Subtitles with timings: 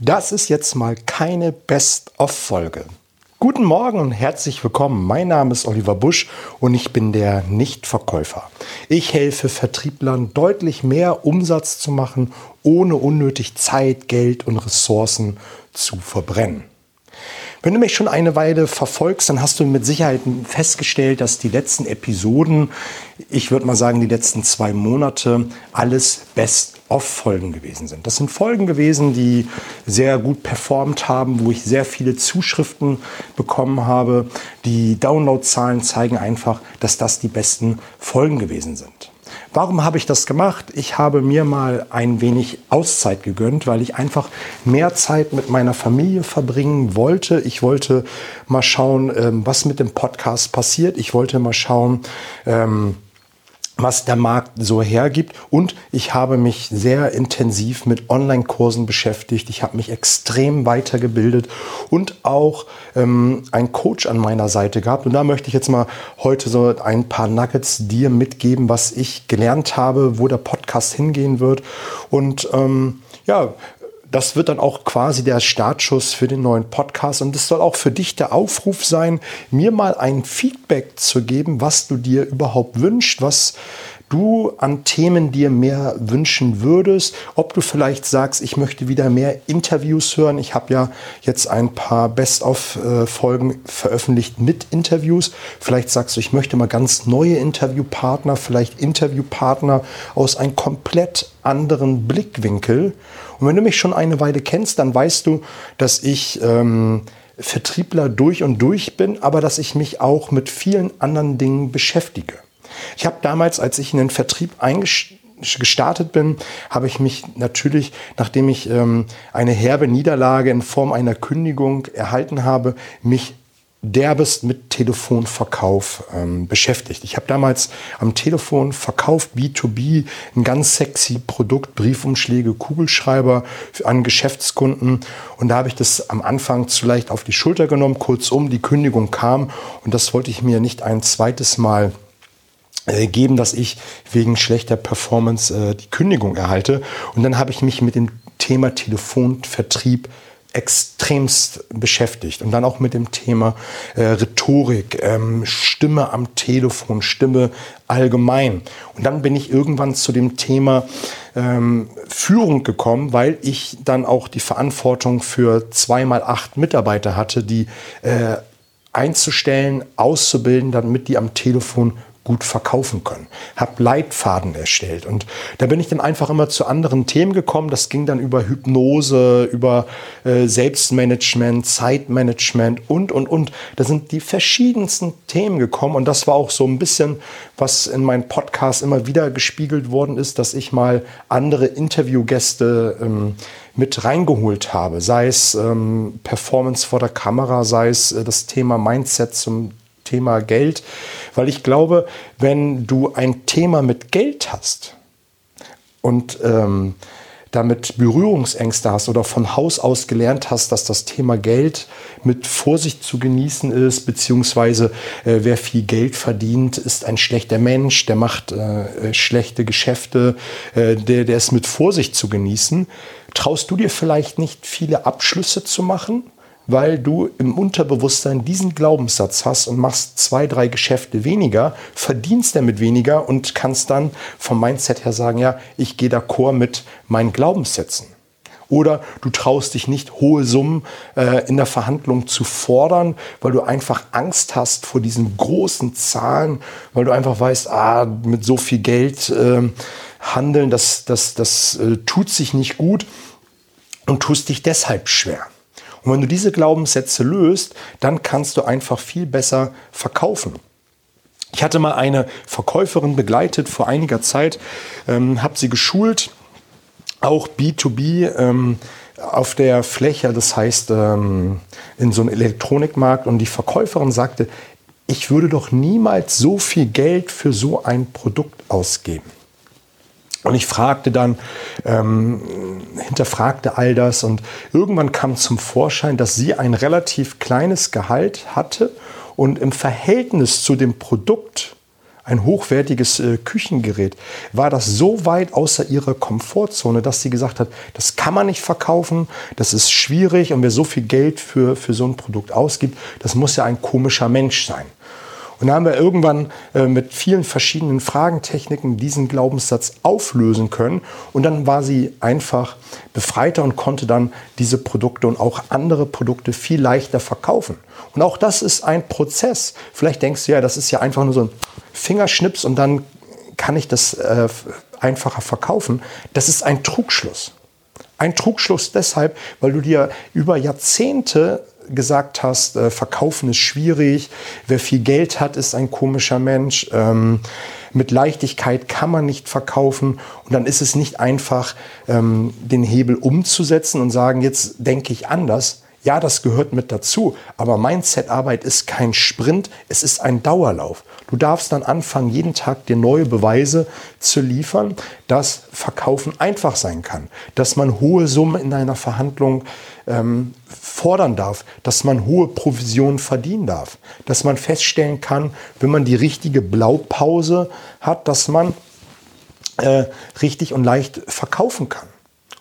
[0.00, 2.84] Das ist jetzt mal keine Best-of-Folge.
[3.40, 5.04] Guten Morgen und herzlich willkommen.
[5.04, 6.28] Mein Name ist Oliver Busch
[6.60, 8.48] und ich bin der Nichtverkäufer.
[8.88, 12.32] Ich helfe Vertrieblern deutlich mehr Umsatz zu machen,
[12.62, 15.36] ohne unnötig Zeit, Geld und Ressourcen
[15.72, 16.62] zu verbrennen.
[17.64, 21.48] Wenn du mich schon eine Weile verfolgst, dann hast du mit Sicherheit festgestellt, dass die
[21.48, 22.70] letzten Episoden,
[23.28, 26.20] ich würde mal sagen die letzten zwei Monate, alles
[26.88, 28.06] Best-of-Folgen gewesen sind.
[28.06, 29.46] Das sind Folgen gewesen, die
[29.86, 32.98] sehr gut performt haben, wo ich sehr viele Zuschriften
[33.36, 34.26] bekommen habe.
[34.64, 39.10] Die Downloadzahlen zeigen einfach, dass das die besten Folgen gewesen sind.
[39.52, 40.66] Warum habe ich das gemacht?
[40.74, 44.28] Ich habe mir mal ein wenig Auszeit gegönnt, weil ich einfach
[44.64, 47.40] mehr Zeit mit meiner Familie verbringen wollte.
[47.40, 48.04] Ich wollte
[48.46, 50.96] mal schauen, ähm, was mit dem Podcast passiert.
[50.96, 52.00] Ich wollte mal schauen,
[52.46, 52.96] ähm,
[53.78, 55.34] was der Markt so hergibt.
[55.50, 59.48] Und ich habe mich sehr intensiv mit Online-Kursen beschäftigt.
[59.48, 61.48] Ich habe mich extrem weitergebildet
[61.88, 62.66] und auch
[62.96, 65.06] ähm, einen Coach an meiner Seite gehabt.
[65.06, 65.86] Und da möchte ich jetzt mal
[66.18, 71.38] heute so ein paar Nuggets dir mitgeben, was ich gelernt habe, wo der Podcast hingehen
[71.38, 71.62] wird.
[72.10, 73.54] Und ähm, ja,
[74.10, 77.20] das wird dann auch quasi der Startschuss für den neuen Podcast.
[77.20, 79.20] Und es soll auch für dich der Aufruf sein,
[79.50, 83.54] mir mal ein Feedback zu geben, was du dir überhaupt wünschst, was
[84.08, 89.40] du an Themen dir mehr wünschen würdest, ob du vielleicht sagst, ich möchte wieder mehr
[89.46, 90.38] Interviews hören.
[90.38, 90.90] Ich habe ja
[91.22, 95.32] jetzt ein paar Best-of-Folgen veröffentlicht mit Interviews.
[95.60, 99.82] Vielleicht sagst du, ich möchte mal ganz neue Interviewpartner, vielleicht Interviewpartner
[100.14, 102.94] aus einem komplett anderen Blickwinkel.
[103.38, 105.42] Und wenn du mich schon eine Weile kennst, dann weißt du,
[105.76, 107.02] dass ich ähm,
[107.38, 112.34] Vertriebler durch und durch bin, aber dass ich mich auch mit vielen anderen Dingen beschäftige.
[112.96, 116.36] Ich habe damals, als ich in den Vertrieb eingestartet bin,
[116.70, 122.44] habe ich mich natürlich, nachdem ich ähm, eine herbe Niederlage in Form einer Kündigung erhalten
[122.44, 123.34] habe, mich
[123.82, 127.04] derbest mit Telefonverkauf ähm, beschäftigt.
[127.04, 130.04] Ich habe damals am Telefon verkauft B2B
[130.34, 133.44] ein ganz sexy Produkt, Briefumschläge, Kugelschreiber
[133.84, 135.00] an Geschäftskunden
[135.36, 137.98] und da habe ich das am Anfang zu leicht auf die Schulter genommen.
[137.98, 139.50] Kurzum, die Kündigung kam
[139.84, 141.92] und das wollte ich mir nicht ein zweites Mal
[142.86, 143.76] geben, dass ich
[144.12, 146.82] wegen schlechter Performance äh, die Kündigung erhalte.
[147.14, 148.08] Und dann habe ich mich mit dem
[148.38, 150.08] Thema Telefonvertrieb
[150.54, 153.54] extremst beschäftigt und dann auch mit dem Thema
[153.94, 157.50] äh, Rhetorik, ähm, Stimme am Telefon, Stimme
[157.86, 158.62] allgemein.
[158.96, 160.88] Und dann bin ich irgendwann zu dem Thema
[161.36, 167.66] ähm, Führung gekommen, weil ich dann auch die Verantwortung für zweimal acht Mitarbeiter hatte, die
[168.00, 168.36] äh,
[168.92, 173.26] einzustellen, auszubilden, damit die am Telefon gut verkaufen können.
[173.56, 175.24] Habe Leitfaden erstellt und
[175.56, 177.70] da bin ich dann einfach immer zu anderen Themen gekommen.
[177.70, 179.86] Das ging dann über Hypnose, über
[180.24, 183.50] äh, Selbstmanagement, Zeitmanagement und, und, und.
[183.76, 187.16] Da sind die verschiedensten Themen gekommen und das war auch so ein bisschen,
[187.56, 193.36] was in meinem Podcast immer wieder gespiegelt worden ist, dass ich mal andere Interviewgäste ähm,
[193.74, 198.76] mit reingeholt habe, sei es ähm, Performance vor der Kamera, sei es äh, das Thema
[198.76, 199.70] Mindset zum
[200.08, 200.82] Thema Geld,
[201.34, 202.06] weil ich glaube,
[202.38, 204.96] wenn du ein Thema mit Geld hast
[206.00, 206.94] und ähm,
[207.50, 211.88] damit Berührungsängste hast oder von Haus aus gelernt hast, dass das Thema Geld
[212.24, 214.92] mit Vorsicht zu genießen ist, beziehungsweise
[215.24, 220.36] äh, wer viel Geld verdient, ist ein schlechter Mensch, der macht äh, schlechte Geschäfte,
[220.74, 222.86] äh, der, der ist mit Vorsicht zu genießen.
[223.34, 226.24] Traust du dir vielleicht nicht viele Abschlüsse zu machen?
[226.68, 232.78] Weil du im Unterbewusstsein diesen Glaubenssatz hast und machst zwei, drei Geschäfte weniger, verdienst damit
[232.78, 238.06] weniger und kannst dann vom Mindset her sagen, ja, ich gehe d'accord mit meinen Glaubenssätzen.
[238.68, 240.84] Oder du traust dich nicht, hohe Summen
[241.16, 246.60] äh, in der Verhandlung zu fordern, weil du einfach Angst hast vor diesen großen Zahlen,
[246.92, 249.70] weil du einfach weißt, ah, mit so viel Geld äh,
[250.20, 253.06] handeln, das, das, das äh, tut sich nicht gut
[254.04, 255.46] und tust dich deshalb schwer.
[256.02, 260.54] Und wenn du diese Glaubenssätze löst, dann kannst du einfach viel besser verkaufen.
[261.52, 264.58] Ich hatte mal eine Verkäuferin begleitet vor einiger Zeit,
[265.06, 266.30] ähm, habe sie geschult,
[267.20, 268.78] auch B2B ähm,
[269.16, 271.60] auf der Fläche, das heißt ähm,
[271.96, 273.26] in so einem Elektronikmarkt.
[273.26, 274.48] Und die Verkäuferin sagte,
[275.06, 279.37] ich würde doch niemals so viel Geld für so ein Produkt ausgeben.
[280.44, 281.38] Und ich fragte dann,
[281.84, 282.40] ähm,
[283.06, 284.42] hinterfragte all das und
[284.72, 288.92] irgendwann kam zum Vorschein, dass sie ein relativ kleines Gehalt hatte
[289.36, 291.76] und im Verhältnis zu dem Produkt
[292.28, 294.16] ein hochwertiges äh, Küchengerät,
[294.52, 298.60] war das so weit außer ihrer Komfortzone, dass sie gesagt hat, das kann man nicht
[298.60, 302.98] verkaufen, das ist schwierig und wer so viel Geld für, für so ein Produkt ausgibt,
[303.20, 304.84] das muss ja ein komischer Mensch sein.
[305.60, 311.02] Und da haben wir irgendwann äh, mit vielen verschiedenen Fragentechniken diesen Glaubenssatz auflösen können.
[311.32, 312.76] Und dann war sie einfach
[313.12, 317.76] befreiter und konnte dann diese Produkte und auch andere Produkte viel leichter verkaufen.
[318.14, 319.74] Und auch das ist ein Prozess.
[319.92, 321.50] Vielleicht denkst du ja, das ist ja einfach nur so ein
[321.92, 323.04] Fingerschnips und dann
[323.56, 324.48] kann ich das äh,
[325.00, 326.02] einfacher verkaufen.
[326.32, 327.52] Das ist ein Trugschluss.
[328.16, 331.64] Ein Trugschluss deshalb, weil du dir über Jahrzehnte
[331.94, 334.30] gesagt hast, äh, verkaufen ist schwierig,
[334.66, 337.40] wer viel Geld hat, ist ein komischer Mensch, ähm,
[337.92, 340.20] mit Leichtigkeit kann man nicht verkaufen.
[340.44, 341.74] Und dann ist es nicht einfach,
[342.06, 345.82] ähm, den Hebel umzusetzen und sagen, jetzt denke ich anders.
[346.08, 351.04] Ja, das gehört mit dazu, aber Mindset-Arbeit ist kein Sprint, es ist ein Dauerlauf.
[351.30, 353.86] Du darfst dann anfangen, jeden Tag dir neue Beweise
[354.18, 354.96] zu liefern,
[355.26, 359.64] dass Verkaufen einfach sein kann, dass man hohe Summen in einer Verhandlung
[360.06, 366.06] ähm, fordern darf, dass man hohe Provisionen verdienen darf, dass man feststellen kann, wenn man
[366.06, 367.68] die richtige Blaupause
[368.00, 368.72] hat, dass man
[369.76, 370.04] äh,
[370.40, 372.08] richtig und leicht verkaufen kann.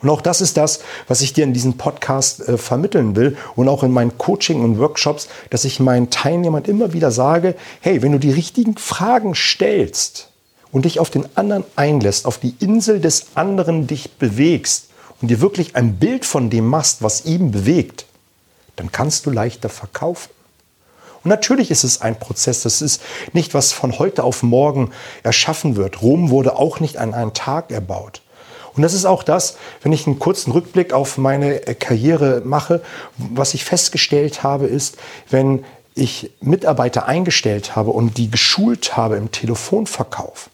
[0.01, 3.67] Und auch das ist das, was ich dir in diesem Podcast äh, vermitteln will und
[3.67, 8.11] auch in meinen Coaching und Workshops, dass ich meinen Teilnehmern immer wieder sage, hey, wenn
[8.11, 10.29] du die richtigen Fragen stellst
[10.71, 14.89] und dich auf den anderen einlässt, auf die Insel des anderen dich bewegst
[15.19, 18.05] und dir wirklich ein Bild von dem machst, was ihm bewegt,
[18.75, 20.29] dann kannst du leichter verkaufen.
[21.23, 22.61] Und natürlich ist es ein Prozess.
[22.61, 23.01] Das ist
[23.33, 24.91] nicht, was von heute auf morgen
[25.23, 26.03] erschaffen wird.
[26.03, 28.21] Rom wurde auch nicht an einem Tag erbaut.
[28.77, 32.81] Und das ist auch das, wenn ich einen kurzen Rückblick auf meine äh, Karriere mache,
[33.17, 34.97] was ich festgestellt habe, ist,
[35.29, 35.65] wenn
[35.95, 40.51] ich Mitarbeiter eingestellt habe und die geschult habe im Telefonverkauf,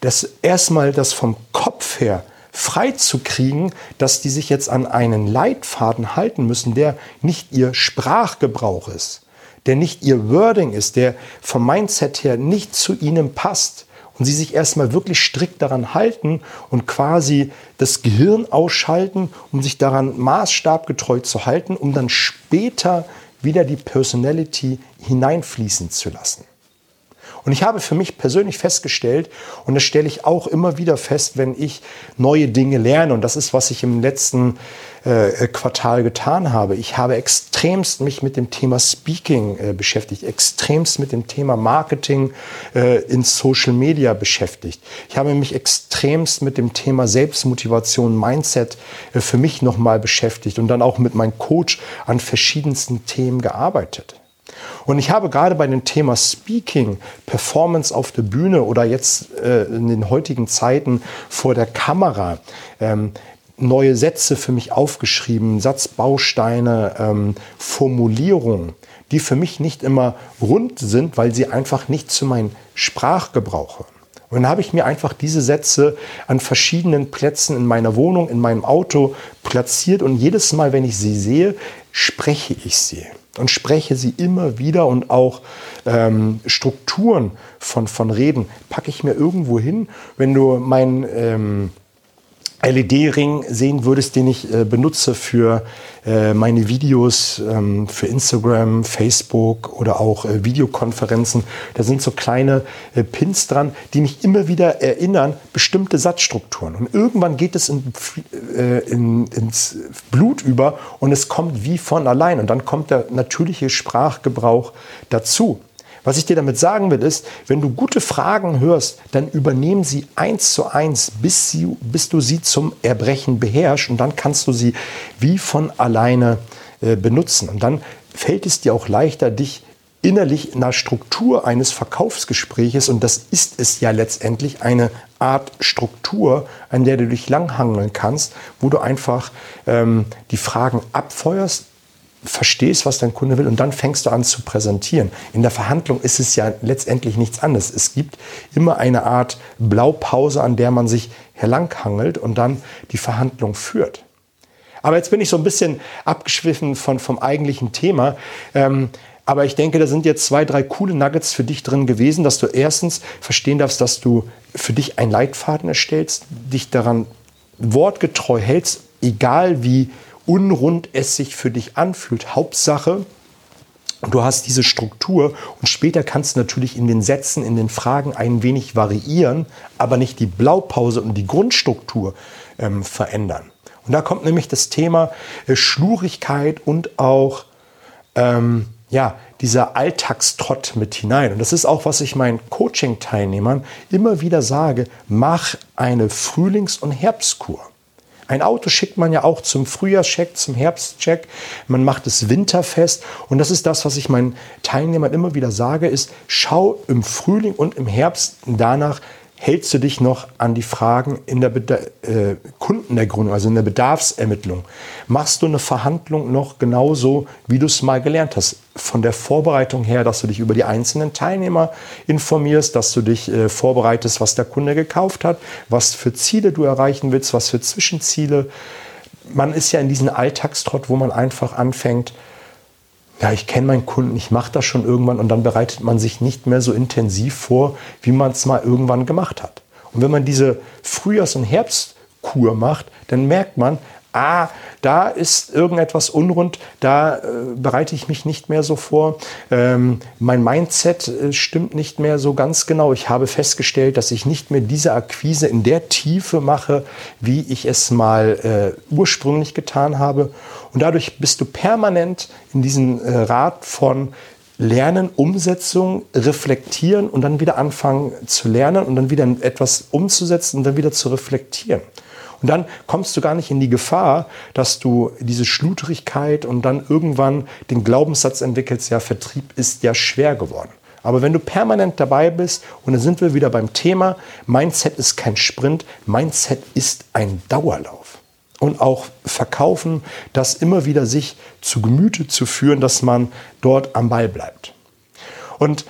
[0.00, 2.22] dass erstmal das vom Kopf her
[2.52, 7.74] frei zu kriegen, dass die sich jetzt an einen Leitfaden halten müssen, der nicht ihr
[7.74, 9.22] Sprachgebrauch ist,
[9.66, 13.86] der nicht ihr Wording ist, der vom Mindset her nicht zu ihnen passt,
[14.18, 19.78] und sie sich erstmal wirklich strikt daran halten und quasi das Gehirn ausschalten, um sich
[19.78, 23.04] daran maßstabgetreu zu halten, um dann später
[23.40, 26.44] wieder die Personality hineinfließen zu lassen.
[27.44, 29.28] Und ich habe für mich persönlich festgestellt,
[29.66, 31.82] und das stelle ich auch immer wieder fest, wenn ich
[32.16, 34.58] neue Dinge lerne, und das ist, was ich im letzten
[35.04, 36.76] äh, Quartal getan habe.
[36.76, 42.32] Ich habe extremst mich mit dem Thema Speaking äh, beschäftigt, extremst mit dem Thema Marketing
[42.74, 44.80] äh, in Social Media beschäftigt.
[45.08, 48.78] Ich habe mich extremst mit dem Thema Selbstmotivation, Mindset
[49.14, 54.21] äh, für mich nochmal beschäftigt und dann auch mit meinem Coach an verschiedensten Themen gearbeitet.
[54.86, 59.64] Und ich habe gerade bei dem Thema Speaking, Performance auf der Bühne oder jetzt äh,
[59.64, 62.38] in den heutigen Zeiten vor der Kamera
[62.80, 63.12] ähm,
[63.56, 68.72] neue Sätze für mich aufgeschrieben, Satzbausteine, ähm, Formulierungen,
[69.10, 73.92] die für mich nicht immer rund sind, weil sie einfach nicht zu meinem Sprachgebrauch hören.
[74.30, 78.40] Und dann habe ich mir einfach diese Sätze an verschiedenen Plätzen in meiner Wohnung, in
[78.40, 81.54] meinem Auto platziert und jedes Mal, wenn ich sie sehe,
[81.92, 83.04] spreche ich sie
[83.38, 85.40] und spreche sie immer wieder und auch
[85.86, 89.88] ähm, Strukturen von, von Reden packe ich mir irgendwo hin.
[90.16, 91.70] Wenn du mein ähm,
[92.64, 95.64] LED-Ring sehen würdest, den ich äh, benutze für
[96.06, 101.42] äh, meine Videos, ähm, für Instagram, Facebook oder auch äh, Videokonferenzen.
[101.74, 102.62] Da sind so kleine
[102.94, 106.74] äh, Pins dran, die mich immer wieder erinnern, bestimmte Satzstrukturen.
[106.76, 107.92] Und irgendwann geht es in,
[108.56, 109.76] äh, in, ins
[110.10, 112.38] Blut über und es kommt wie von allein.
[112.38, 114.72] Und dann kommt der natürliche Sprachgebrauch
[115.08, 115.60] dazu.
[116.04, 120.06] Was ich dir damit sagen will, ist, wenn du gute Fragen hörst, dann übernehmen sie
[120.16, 124.52] eins zu eins, bis, sie, bis du sie zum Erbrechen beherrschst und dann kannst du
[124.52, 124.74] sie
[125.20, 126.38] wie von alleine
[126.80, 127.48] äh, benutzen.
[127.48, 127.82] Und dann
[128.12, 129.62] fällt es dir auch leichter, dich
[130.02, 134.90] innerlich in der Struktur eines Verkaufsgespräches, und das ist es ja letztendlich, eine
[135.20, 139.30] Art Struktur, an der du dich langhangeln kannst, wo du einfach
[139.68, 141.66] ähm, die Fragen abfeuerst,
[142.24, 145.10] verstehst, was dein Kunde will und dann fängst du an zu präsentieren.
[145.32, 147.70] In der Verhandlung ist es ja letztendlich nichts anderes.
[147.70, 148.16] Es gibt
[148.54, 152.62] immer eine Art Blaupause, an der man sich herlanghangelt und dann
[152.92, 154.04] die Verhandlung führt.
[154.82, 158.16] Aber jetzt bin ich so ein bisschen abgeschwiffen von, vom eigentlichen Thema.
[158.54, 158.90] Ähm,
[159.24, 162.38] aber ich denke, da sind jetzt zwei, drei coole Nuggets für dich drin gewesen, dass
[162.38, 167.06] du erstens verstehen darfst, dass du für dich einen Leitfaden erstellst, dich daran
[167.58, 169.90] wortgetreu hältst, egal wie
[170.26, 172.34] unrund es sich für dich anfühlt.
[172.34, 173.04] Hauptsache,
[174.10, 178.14] du hast diese Struktur und später kannst du natürlich in den Sätzen, in den Fragen
[178.14, 179.46] ein wenig variieren,
[179.78, 182.14] aber nicht die Blaupause und die Grundstruktur
[182.58, 183.50] ähm, verändern.
[183.86, 185.10] Und da kommt nämlich das Thema
[185.46, 187.44] äh, Schlurigkeit und auch
[188.14, 191.32] ähm, ja, dieser Alltagstrott mit hinein.
[191.32, 196.92] Und das ist auch, was ich meinen Coaching-Teilnehmern immer wieder sage, mach eine Frühlings- und
[196.92, 197.71] Herbstkur.
[198.28, 201.28] Ein Auto schickt man ja auch zum Frühjahrscheck, zum Herbstcheck.
[201.66, 203.02] Man macht es winterfest.
[203.28, 207.54] Und das ist das, was ich meinen Teilnehmern immer wieder sage, ist, schau im Frühling
[207.54, 209.00] und im Herbst danach,
[209.44, 213.62] hältst du dich noch an die Fragen in der Beda äh, Kundenergründung, also in der
[213.62, 214.62] Bedarfsermittlung?
[215.08, 218.58] Machst du eine Verhandlung noch genauso, wie du es mal gelernt hast?
[218.76, 221.72] Von der Vorbereitung her, dass du dich über die einzelnen Teilnehmer
[222.06, 226.62] informierst, dass du dich äh, vorbereitest, was der Kunde gekauft hat, was für Ziele du
[226.62, 228.48] erreichen willst, was für Zwischenziele.
[229.34, 232.12] Man ist ja in diesem Alltagstrott, wo man einfach anfängt,
[233.22, 236.20] ja, ich kenne meinen Kunden, ich mache das schon irgendwann und dann bereitet man sich
[236.20, 239.62] nicht mehr so intensiv vor, wie man es mal irgendwann gemacht hat.
[239.92, 243.78] Und wenn man diese Frühjahrs- und Herbstkur macht, dann merkt man,
[244.12, 244.48] ah,
[244.80, 247.20] da ist irgendetwas unrund, da äh,
[247.56, 249.18] bereite ich mich nicht mehr so vor.
[249.50, 252.92] Ähm, mein Mindset äh, stimmt nicht mehr so ganz genau.
[252.92, 256.84] Ich habe festgestellt, dass ich nicht mehr diese Akquise in der Tiefe mache,
[257.20, 260.32] wie ich es mal äh, ursprünglich getan habe.
[260.72, 264.12] Und dadurch bist du permanent in diesem äh, Rad von
[264.58, 270.64] Lernen, Umsetzung, reflektieren und dann wieder anfangen zu lernen und dann wieder etwas umzusetzen und
[270.64, 271.80] dann wieder zu reflektieren.
[272.42, 276.84] Und dann kommst du gar nicht in die Gefahr, dass du diese Schludrigkeit und dann
[276.88, 280.70] irgendwann den Glaubenssatz entwickelst, ja, Vertrieb ist ja schwer geworden.
[281.04, 285.16] Aber wenn du permanent dabei bist, und dann sind wir wieder beim Thema, Mindset ist
[285.16, 288.18] kein Sprint, Mindset ist ein Dauerlauf.
[288.60, 294.08] Und auch verkaufen, das immer wieder sich zu Gemüte zu führen, dass man dort am
[294.08, 294.74] Ball bleibt.
[295.58, 295.84] Und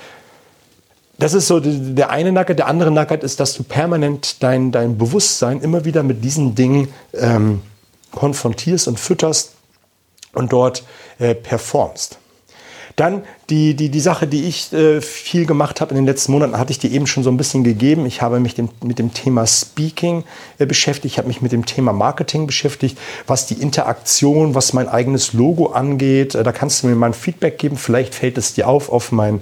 [1.23, 2.59] das ist so der eine Nackert.
[2.59, 6.89] Der andere Nackert ist, dass du permanent dein, dein Bewusstsein immer wieder mit diesen Dingen
[7.13, 7.61] ähm,
[8.11, 9.53] konfrontierst und fütterst
[10.33, 10.83] und dort
[11.19, 12.19] äh, performst.
[12.97, 16.59] Dann die, die, die Sache, die ich äh, viel gemacht habe in den letzten Monaten,
[16.59, 18.05] hatte ich dir eben schon so ein bisschen gegeben.
[18.05, 20.25] Ich habe mich dem, mit dem Thema Speaking
[20.59, 24.87] äh, beschäftigt, ich habe mich mit dem Thema Marketing beschäftigt, was die Interaktion, was mein
[24.87, 26.35] eigenes Logo angeht.
[26.35, 27.77] Äh, da kannst du mir mal ein Feedback geben.
[27.77, 29.39] Vielleicht fällt es dir auf auf mein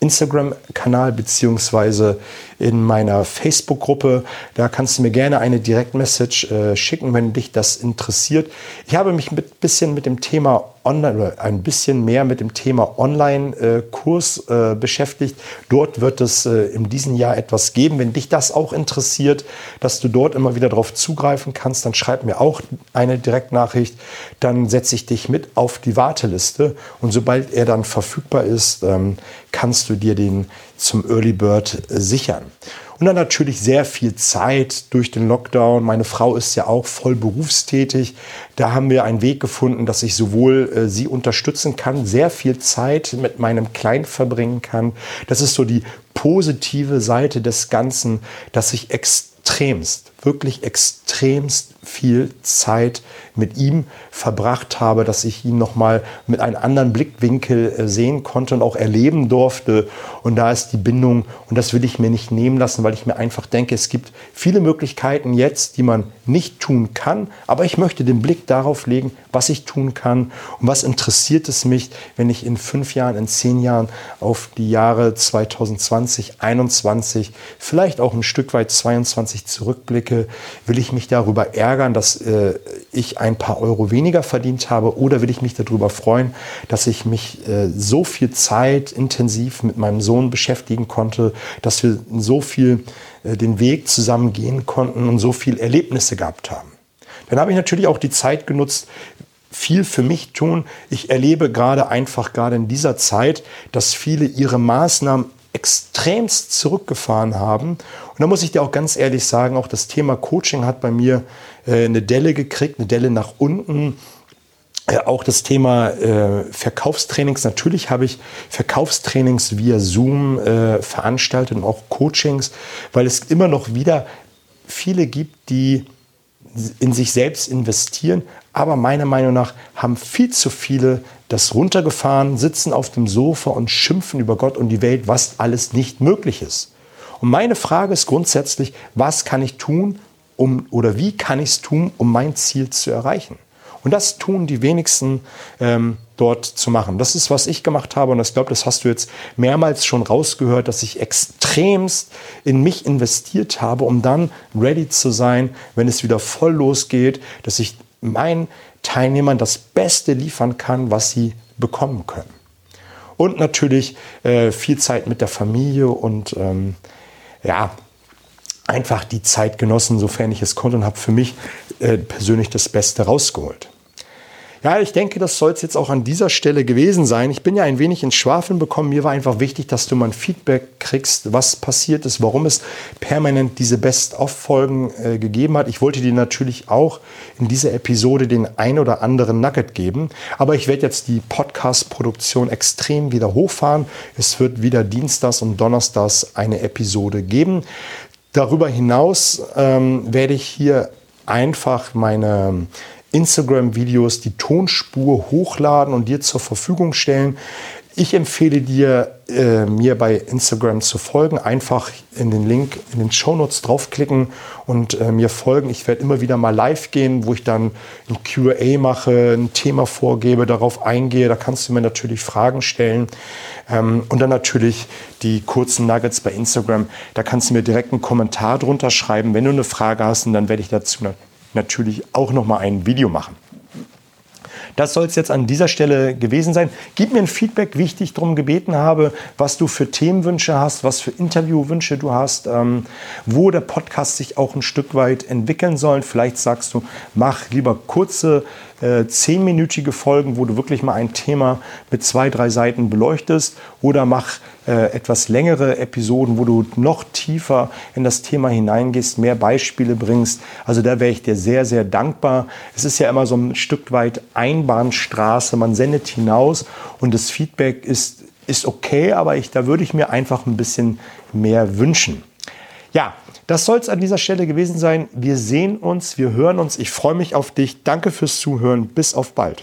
[0.00, 2.18] Instagram-Kanal beziehungsweise
[2.60, 4.24] in meiner Facebook-Gruppe.
[4.54, 8.50] Da kannst du mir gerne eine Direktmessage äh, schicken, wenn dich das interessiert.
[8.86, 12.98] Ich habe mich ein bisschen mit dem Thema Online ein bisschen mehr mit dem Thema
[12.98, 15.36] Online-Kurs äh, beschäftigt.
[15.68, 17.98] Dort wird es äh, in diesem Jahr etwas geben.
[17.98, 19.44] Wenn dich das auch interessiert,
[19.80, 22.62] dass du dort immer wieder darauf zugreifen kannst, dann schreib mir auch
[22.94, 23.94] eine Direktnachricht.
[24.40, 29.18] Dann setze ich dich mit auf die Warteliste und sobald er dann verfügbar ist, ähm,
[29.52, 30.46] kannst du dir den
[30.78, 32.49] zum Early Bird sichern.
[32.98, 35.82] Und dann natürlich sehr viel Zeit durch den Lockdown.
[35.82, 38.14] Meine Frau ist ja auch voll berufstätig.
[38.56, 42.58] Da haben wir einen Weg gefunden, dass ich sowohl äh, sie unterstützen kann, sehr viel
[42.58, 44.92] Zeit mit meinem Kleinen verbringen kann.
[45.28, 48.20] Das ist so die positive Seite des Ganzen,
[48.52, 53.02] dass ich extremst, wirklich extremst viel Zeit
[53.34, 58.22] mit ihm verbracht habe, dass ich ihn noch mal mit einem anderen Blickwinkel äh, sehen
[58.22, 59.88] konnte und auch erleben durfte.
[60.22, 63.06] Und da ist die Bindung und das will ich mir nicht nehmen lassen, weil ich
[63.06, 67.78] mir einfach denke, es gibt viele Möglichkeiten jetzt, die man nicht tun kann, aber ich
[67.78, 70.32] möchte den Blick darauf legen, was ich tun kann.
[70.60, 73.88] Und was interessiert es mich, wenn ich in fünf Jahren, in zehn Jahren
[74.20, 80.09] auf die Jahre 2020, 2021, vielleicht auch ein Stück weit 22 zurückblicke,
[80.66, 82.58] will ich mich darüber ärgern, dass äh,
[82.92, 86.34] ich ein paar Euro weniger verdient habe oder will ich mich darüber freuen,
[86.68, 91.98] dass ich mich äh, so viel Zeit intensiv mit meinem Sohn beschäftigen konnte, dass wir
[92.18, 92.84] so viel
[93.24, 96.70] äh, den Weg zusammen gehen konnten und so viel Erlebnisse gehabt haben.
[97.28, 98.88] Dann habe ich natürlich auch die Zeit genutzt,
[99.50, 100.64] viel für mich tun.
[100.90, 107.70] Ich erlebe gerade einfach gerade in dieser Zeit, dass viele ihre Maßnahmen extremst zurückgefahren haben.
[107.70, 110.90] Und da muss ich dir auch ganz ehrlich sagen, auch das Thema Coaching hat bei
[110.90, 111.24] mir
[111.66, 113.96] äh, eine Delle gekriegt, eine Delle nach unten.
[114.86, 117.44] Äh, auch das Thema äh, Verkaufstrainings.
[117.44, 122.52] Natürlich habe ich Verkaufstrainings via Zoom äh, veranstaltet und auch Coachings,
[122.92, 124.06] weil es immer noch wieder
[124.66, 125.84] viele gibt, die
[126.80, 132.72] in sich selbst investieren, aber meiner Meinung nach haben viel zu viele das runtergefahren, sitzen
[132.72, 136.72] auf dem Sofa und schimpfen über Gott und die Welt, was alles nicht möglich ist.
[137.20, 139.98] Und meine Frage ist grundsätzlich, was kann ich tun,
[140.36, 143.38] um oder wie kann ich es tun, um mein Ziel zu erreichen?
[143.82, 145.20] Und das tun die wenigsten
[145.58, 146.98] ähm, dort zu machen.
[146.98, 150.02] Das ist, was ich gemacht habe und ich glaube, das hast du jetzt mehrmals schon
[150.02, 152.12] rausgehört, dass ich extremst
[152.44, 157.58] in mich investiert habe, um dann ready zu sein, wenn es wieder voll losgeht, dass
[157.58, 158.48] ich meinen
[158.82, 162.30] Teilnehmern das Beste liefern kann, was sie bekommen können.
[163.16, 166.76] Und natürlich äh, viel Zeit mit der Familie und ähm,
[167.42, 167.70] ja,
[168.66, 171.34] einfach die Zeit genossen, sofern ich es konnte und habe für mich
[171.80, 173.69] äh, persönlich das Beste rausgeholt.
[174.62, 177.30] Ja, ich denke, das soll es jetzt auch an dieser Stelle gewesen sein.
[177.30, 178.90] Ich bin ja ein wenig ins Schwafeln bekommen.
[178.90, 182.60] Mir war einfach wichtig, dass du mal ein Feedback kriegst, was passiert ist, warum es
[183.00, 185.66] permanent diese Best-of-Folgen äh, gegeben hat.
[185.66, 187.00] Ich wollte dir natürlich auch
[187.38, 190.10] in dieser Episode den ein oder anderen Nugget geben.
[190.36, 193.86] Aber ich werde jetzt die Podcast-Produktion extrem wieder hochfahren.
[194.18, 197.62] Es wird wieder Dienstags und Donnerstags eine Episode geben.
[198.32, 200.90] Darüber hinaus ähm, werde ich hier
[201.24, 202.66] einfach meine
[203.12, 207.36] Instagram-Videos die Tonspur hochladen und dir zur Verfügung stellen.
[207.96, 211.38] Ich empfehle dir, äh, mir bei Instagram zu folgen.
[211.38, 214.28] Einfach in den Link in den Shownotes draufklicken
[214.66, 215.70] und äh, mir folgen.
[215.70, 217.72] Ich werde immer wieder mal live gehen, wo ich dann
[218.08, 221.28] ein QA mache, ein Thema vorgebe, darauf eingehe.
[221.28, 223.08] Da kannst du mir natürlich Fragen stellen.
[223.68, 224.86] Ähm, und dann natürlich
[225.22, 226.88] die kurzen Nuggets bei Instagram.
[227.14, 230.26] Da kannst du mir direkt einen Kommentar drunter schreiben, wenn du eine Frage hast.
[230.26, 231.04] Und dann werde ich dazu
[231.54, 233.36] natürlich auch noch mal ein Video machen.
[234.76, 236.70] Das soll es jetzt an dieser Stelle gewesen sein.
[236.94, 240.84] Gib mir ein Feedback, wie ich dich darum gebeten habe, was du für Themenwünsche hast,
[240.84, 242.86] was für Interviewwünsche du hast, ähm,
[243.26, 246.02] wo der Podcast sich auch ein Stück weit entwickeln soll.
[246.02, 246.82] Vielleicht sagst du,
[247.14, 248.44] mach lieber kurze
[248.80, 251.60] äh, zehnminütige Folgen, wo du wirklich mal ein Thema
[251.90, 257.70] mit zwei, drei Seiten beleuchtest oder mach äh, etwas längere Episoden, wo du noch tiefer
[257.94, 260.40] in das Thema hineingehst, mehr Beispiele bringst.
[260.64, 262.46] Also da wäre ich dir sehr, sehr dankbar.
[262.76, 265.56] Es ist ja immer so ein Stück weit Einbahnstraße.
[265.56, 266.66] Man sendet hinaus
[267.00, 270.98] und das Feedback ist, ist okay, aber ich, da würde ich mir einfach ein bisschen
[271.32, 272.22] mehr wünschen.
[272.92, 273.14] Ja,
[273.50, 275.08] das soll es an dieser Stelle gewesen sein.
[275.12, 276.78] Wir sehen uns, wir hören uns.
[276.78, 277.82] Ich freue mich auf dich.
[277.82, 278.86] Danke fürs Zuhören.
[278.86, 279.60] Bis auf bald.